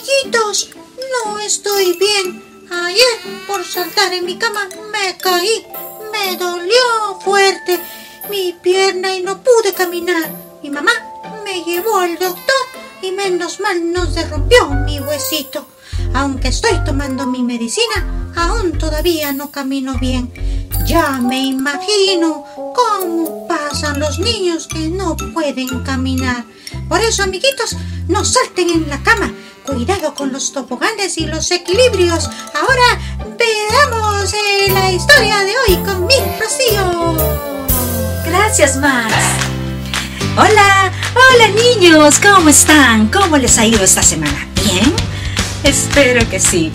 [0.00, 2.42] No estoy bien.
[2.70, 5.66] Ayer, por saltar en mi cama, me caí.
[6.10, 7.78] Me dolió fuerte
[8.30, 10.30] mi pierna y no pude caminar.
[10.62, 10.92] Mi mamá
[11.44, 12.64] me llevó al doctor
[13.02, 15.66] y menos mal no se rompió mi huesito.
[16.14, 20.32] Aunque estoy tomando mi medicina, aún todavía no camino bien.
[20.86, 22.44] Ya me imagino
[22.74, 26.44] cómo pasan los niños que no pueden caminar.
[26.88, 27.76] Por eso, amiguitos,
[28.08, 29.32] no salten en la cama
[29.64, 32.28] Cuidado con los toboganes y los equilibrios.
[32.54, 33.00] Ahora
[33.38, 37.16] veamos eh, la historia de hoy con mi Rocío.
[38.26, 39.14] Gracias, Max.
[40.36, 43.08] Hola, hola niños, ¿cómo están?
[43.08, 44.48] ¿Cómo les ha ido esta semana?
[44.64, 44.92] ¿Bien?
[45.62, 46.72] Espero que sí.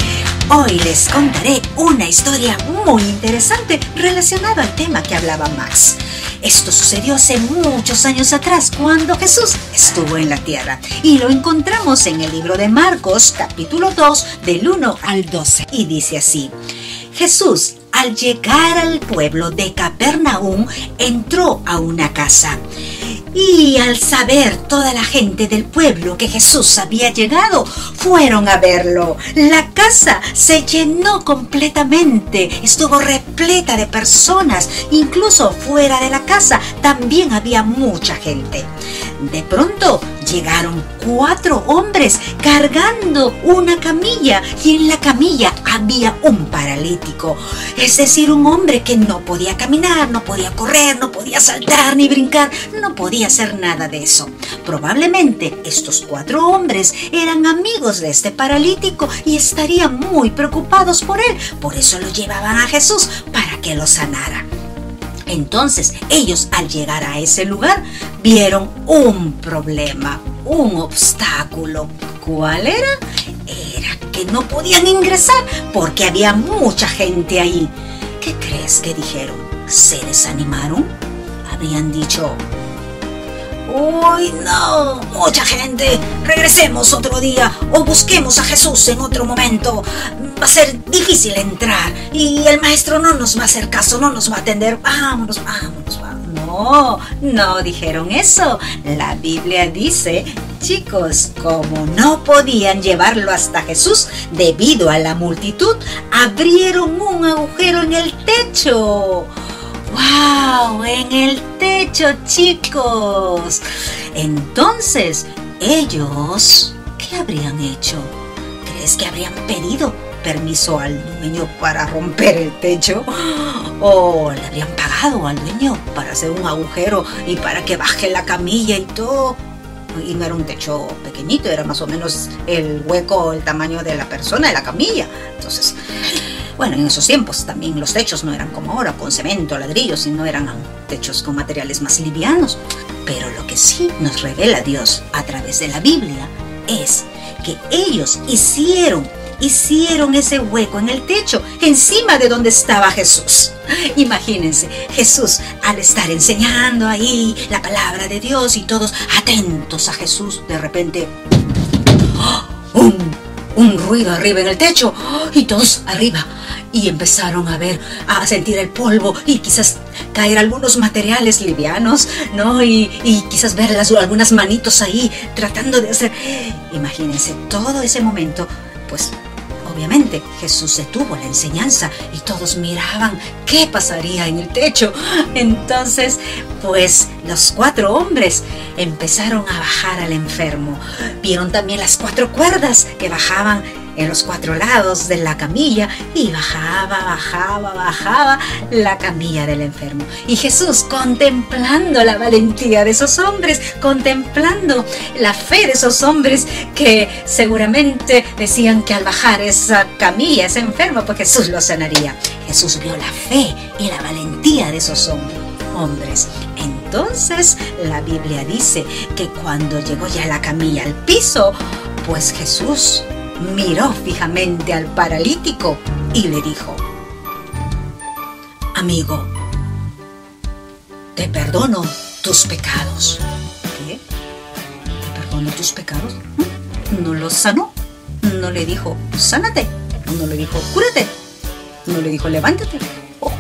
[0.50, 2.56] Hoy les contaré una historia
[2.86, 5.98] muy interesante relacionada al tema que hablaba Max.
[6.42, 10.80] Esto sucedió hace muchos años atrás, cuando Jesús estuvo en la tierra.
[11.04, 15.68] Y lo encontramos en el libro de Marcos, capítulo 2, del 1 al 12.
[15.72, 16.52] Y dice así,
[17.14, 22.58] Jesús, al llegar al pueblo de Capernaum, entró a una casa
[23.36, 29.18] y al saber toda la gente del pueblo que Jesús había llegado, fueron a verlo.
[29.36, 37.34] La casa se llenó completamente, estuvo repleta de personas, incluso fuera de la casa también
[37.34, 38.64] había mucha gente.
[39.32, 40.00] De pronto
[40.32, 47.38] llegaron cuatro hombres cargando una camilla y en la camilla había un paralítico,
[47.78, 52.08] es decir, un hombre que no podía caminar, no podía correr, no podía saltar ni
[52.08, 52.50] brincar,
[52.82, 54.30] no podía hacer nada de eso.
[54.66, 61.38] Probablemente estos cuatro hombres eran amigos de este paralítico y estarían muy preocupados por él,
[61.60, 64.46] por eso lo llevaban a Jesús para que lo sanara.
[65.26, 67.84] Entonces ellos al llegar a ese lugar
[68.24, 71.88] vieron un problema, un obstáculo.
[72.26, 72.88] ¿Cuál era?
[73.48, 75.44] Era que no podían ingresar
[75.74, 77.70] porque había mucha gente ahí.
[78.22, 79.36] ¿Qué crees que dijeron?
[79.68, 80.86] ¿Se desanimaron?
[81.52, 82.36] Habían dicho,
[83.74, 86.00] Uy, no, mucha gente.
[86.24, 89.84] Regresemos otro día o busquemos a Jesús en otro momento.
[90.40, 94.12] Va a ser difícil entrar y el maestro no nos va a hacer caso, no
[94.12, 94.78] nos va a atender.
[94.78, 96.16] Vámonos, vámonos, vámonos.
[96.46, 98.60] No, no dijeron eso.
[98.84, 100.26] La Biblia dice,
[100.62, 105.76] chicos, como no podían llevarlo hasta Jesús debido a la multitud,
[106.12, 109.26] abrieron un agujero en el techo.
[109.96, 110.84] ¡Wow!
[110.84, 113.62] En el techo, chicos.
[114.14, 115.26] Entonces,
[115.62, 117.96] ellos, ¿qué habrían hecho?
[118.66, 123.06] ¿Crees que habrían pedido permiso al dueño para romper el techo?
[123.82, 128.26] ¿O le habrían pagado al dueño para hacer un agujero y para que baje la
[128.26, 129.38] camilla y todo?
[130.06, 133.96] Y no era un techo pequeñito, era más o menos el hueco, el tamaño de
[133.96, 135.08] la persona, de la camilla.
[135.38, 135.74] Entonces,
[136.58, 140.26] bueno, en esos tiempos también los techos no eran como ahora, con cemento, ladrillos, sino
[140.26, 140.50] eran
[140.88, 142.58] techos con materiales más livianos.
[143.06, 146.30] Pero lo que sí nos revela Dios a través de la Biblia
[146.68, 147.06] es
[147.44, 149.08] que ellos hicieron,
[149.40, 153.52] hicieron ese hueco en el techo, encima de donde estaba Jesús.
[153.98, 160.42] Imagínense, Jesús al estar enseñando ahí la palabra de Dios y todos atentos a Jesús,
[160.48, 161.08] de repente,
[162.18, 162.46] ¡oh!
[162.74, 163.25] ¡un
[163.56, 164.94] un ruido arriba en el techo.
[165.34, 166.26] Y todos arriba.
[166.72, 169.78] Y empezaron a ver, a sentir el polvo y quizás
[170.14, 172.62] caer algunos materiales livianos, ¿no?
[172.64, 172.90] Y,
[173.30, 176.12] quizás ver las, algunas manitos ahí tratando de hacer...
[176.74, 178.48] Imagínense todo ese momento,
[178.90, 179.12] pues
[179.76, 184.94] Obviamente Jesús detuvo la enseñanza y todos miraban qué pasaría en el techo.
[185.36, 186.20] Entonces,
[186.62, 188.44] pues los cuatro hombres
[188.78, 190.80] empezaron a bajar al enfermo.
[191.22, 193.64] Vieron también las cuatro cuerdas que bajaban
[193.96, 198.40] en los cuatro lados de la camilla y bajaba, bajaba, bajaba
[198.72, 200.06] la camilla del enfermo.
[200.28, 204.86] Y Jesús, contemplando la valentía de esos hombres, contemplando
[205.20, 211.04] la fe de esos hombres que seguramente decían que al bajar esa camilla, ese enfermo,
[211.06, 212.16] pues Jesús lo sanaría.
[212.48, 215.10] Jesús vio la fe y la valentía de esos
[215.76, 216.28] hombres.
[216.58, 221.54] Entonces la Biblia dice que cuando llegó ya la camilla al piso,
[222.08, 223.04] pues Jesús
[223.56, 225.78] miró fijamente al paralítico
[226.14, 226.76] y le dijo,
[228.76, 229.26] Amigo,
[231.16, 231.84] te perdono
[232.22, 233.20] tus pecados.
[233.88, 233.98] ¿Qué?
[233.98, 236.14] ¿Te perdono tus pecados?
[236.38, 237.04] ¿Mm?
[237.04, 237.72] No los sanó.
[238.40, 239.66] No le dijo, sánate.
[240.20, 241.08] No le dijo, cúrate.
[241.86, 242.78] No le dijo, levántate.
[243.22, 243.32] Oh,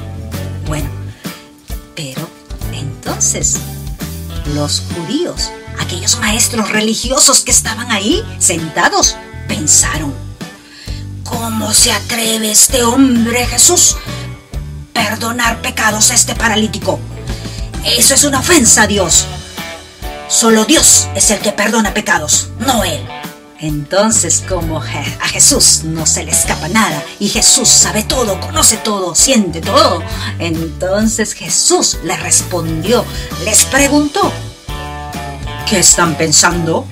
[0.67, 0.89] bueno,
[1.95, 2.27] pero
[2.71, 3.59] entonces
[4.53, 9.17] los judíos, aquellos maestros religiosos que estaban ahí sentados,
[9.55, 10.13] pensaron,
[11.23, 13.95] ¿cómo se atreve este hombre Jesús
[14.91, 16.99] perdonar pecados a este paralítico?
[17.85, 19.25] Eso es una ofensa a Dios.
[20.27, 22.99] Solo Dios es el que perdona pecados, no Él.
[23.59, 29.15] Entonces, como a Jesús no se le escapa nada y Jesús sabe todo, conoce todo,
[29.15, 30.03] siente todo,
[30.39, 33.05] entonces Jesús le respondió,
[33.45, 34.33] les preguntó,
[35.69, 36.85] ¿qué están pensando?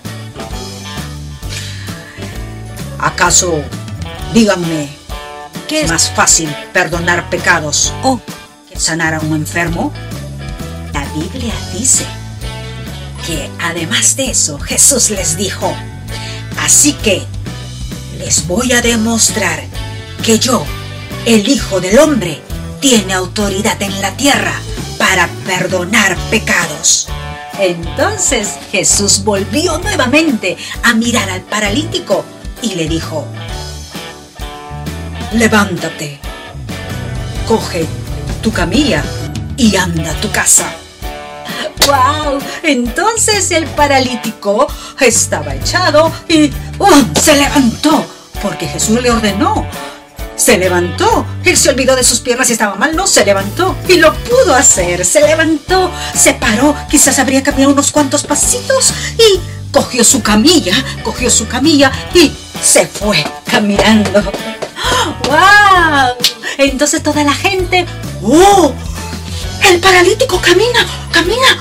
[3.23, 3.63] ¿Acaso,
[4.33, 4.89] díganme,
[5.69, 8.19] ¿qué es más fácil perdonar pecados o
[8.75, 9.93] sanar a un enfermo?
[10.91, 12.05] La Biblia dice
[13.25, 15.73] que además de eso, Jesús les dijo,
[16.59, 17.23] Así que
[18.17, 19.63] les voy a demostrar
[20.21, 20.65] que yo,
[21.25, 22.41] el Hijo del Hombre,
[22.81, 24.59] tiene autoridad en la tierra
[24.97, 27.07] para perdonar pecados.
[27.57, 32.25] Entonces Jesús volvió nuevamente a mirar al paralítico
[32.63, 33.27] y le dijo,
[35.33, 36.19] levántate,
[37.47, 37.85] coge
[38.41, 39.03] tu camilla
[39.57, 40.73] y anda a tu casa.
[41.85, 42.39] ¡Wow!
[42.63, 44.67] Entonces el paralítico
[44.99, 47.13] estaba echado y ¡um!
[47.13, 48.05] se levantó
[48.41, 49.67] porque Jesús le ordenó.
[50.35, 51.25] Se levantó.
[51.43, 52.95] Él se olvidó de sus piernas y estaba mal.
[52.95, 53.77] No, se levantó.
[53.87, 55.05] Y lo pudo hacer.
[55.05, 56.75] Se levantó, se paró.
[56.89, 59.39] Quizás habría caminado unos cuantos pasitos y
[59.71, 60.73] cogió su camilla,
[61.03, 62.31] cogió su camilla y
[62.63, 64.23] se fue caminando.
[65.27, 66.15] ¡Wow!
[66.57, 67.85] Entonces toda la gente,
[68.23, 68.73] ¡oh!
[69.69, 71.57] El paralítico camina, camina.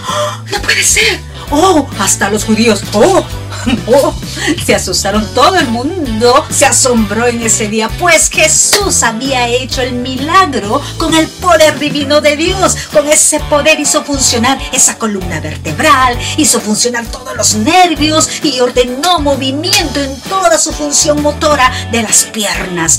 [0.50, 1.20] No puede ser.
[1.50, 2.82] Oh, hasta los judíos.
[2.94, 3.24] Oh,
[4.64, 9.94] se asustaron todo el mundo, se asombró en ese día, pues Jesús había hecho el
[9.94, 12.76] milagro con el poder divino de Dios.
[12.92, 19.20] Con ese poder hizo funcionar esa columna vertebral, hizo funcionar todos los nervios y ordenó
[19.20, 22.98] movimiento en toda su función motora de las piernas.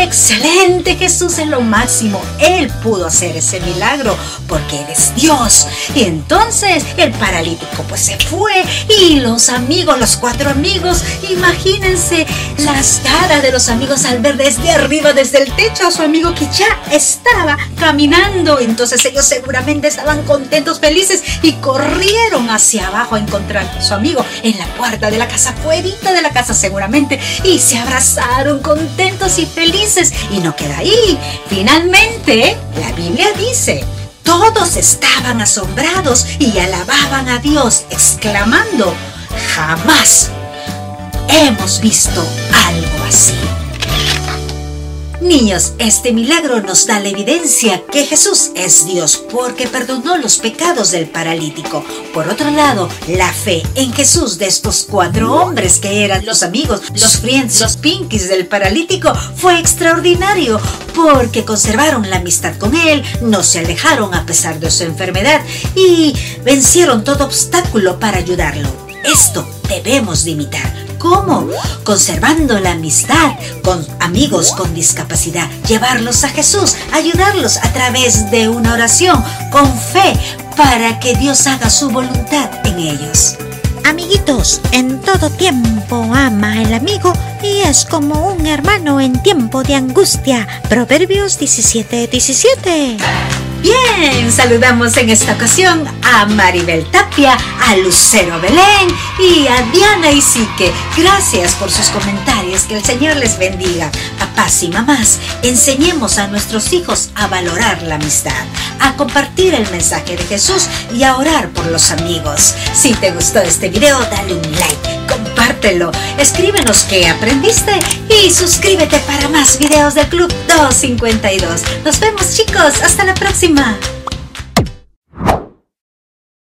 [0.00, 2.20] Excelente, Jesús es lo máximo.
[2.38, 4.16] Él pudo hacer ese milagro
[4.48, 5.66] porque Él es Dios.
[5.94, 12.26] Y entonces el paralítico pues se fue y los amigos, los cuatro amigos, imagínense
[12.58, 16.34] las caras de los amigos al ver desde arriba, desde el techo a su amigo
[16.34, 18.58] que ya estaba caminando.
[18.58, 24.24] Entonces ellos seguramente estaban contentos, felices y corrieron hacia abajo a encontrar a su amigo
[24.42, 25.80] en la puerta de la casa, fuera
[26.14, 30.14] de la casa seguramente, y se abrazaron contentos y felices.
[30.30, 31.18] Y no queda ahí.
[31.48, 33.84] Finalmente, la Biblia dice
[34.22, 38.94] todos estaban asombrados y alababan a Dios, exclamando,
[39.60, 40.30] jamás
[41.28, 42.24] hemos visto
[42.66, 43.34] algo así.
[45.20, 50.92] Niños, este milagro nos da la evidencia que Jesús es Dios porque perdonó los pecados
[50.92, 51.84] del paralítico.
[52.14, 56.80] Por otro lado, la fe en Jesús de estos cuatro hombres que eran los amigos,
[56.94, 60.58] los friends, los pinkies del paralítico fue extraordinario
[60.94, 65.42] porque conservaron la amistad con él, no se alejaron a pesar de su enfermedad
[65.74, 66.14] y
[66.44, 68.89] vencieron todo obstáculo para ayudarlo.
[69.04, 70.72] Esto debemos de imitar.
[70.98, 71.48] ¿Cómo?
[71.84, 78.74] Conservando la amistad con amigos con discapacidad, llevarlos a Jesús, ayudarlos a través de una
[78.74, 80.12] oración con fe
[80.56, 83.36] para que Dios haga su voluntad en ellos.
[83.84, 89.74] Amiguitos, en todo tiempo ama el amigo y es como un hermano en tiempo de
[89.74, 90.46] angustia.
[90.68, 92.98] Proverbios 17, 17.
[93.62, 97.36] Bien, saludamos en esta ocasión a Maribel Tapia,
[97.68, 98.88] a Lucero Belén
[99.18, 100.72] y a Diana Isique.
[100.96, 103.90] Gracias por sus comentarios, que el Señor les bendiga.
[104.18, 108.44] Papás y mamás, enseñemos a nuestros hijos a valorar la amistad,
[108.80, 112.54] a compartir el mensaje de Jesús y a orar por los amigos.
[112.72, 114.99] Si te gustó este video, dale un like,
[116.18, 117.72] escríbenos qué aprendiste
[118.08, 121.62] y suscríbete para más videos del Club 252.
[121.84, 123.78] Nos vemos chicos, hasta la próxima.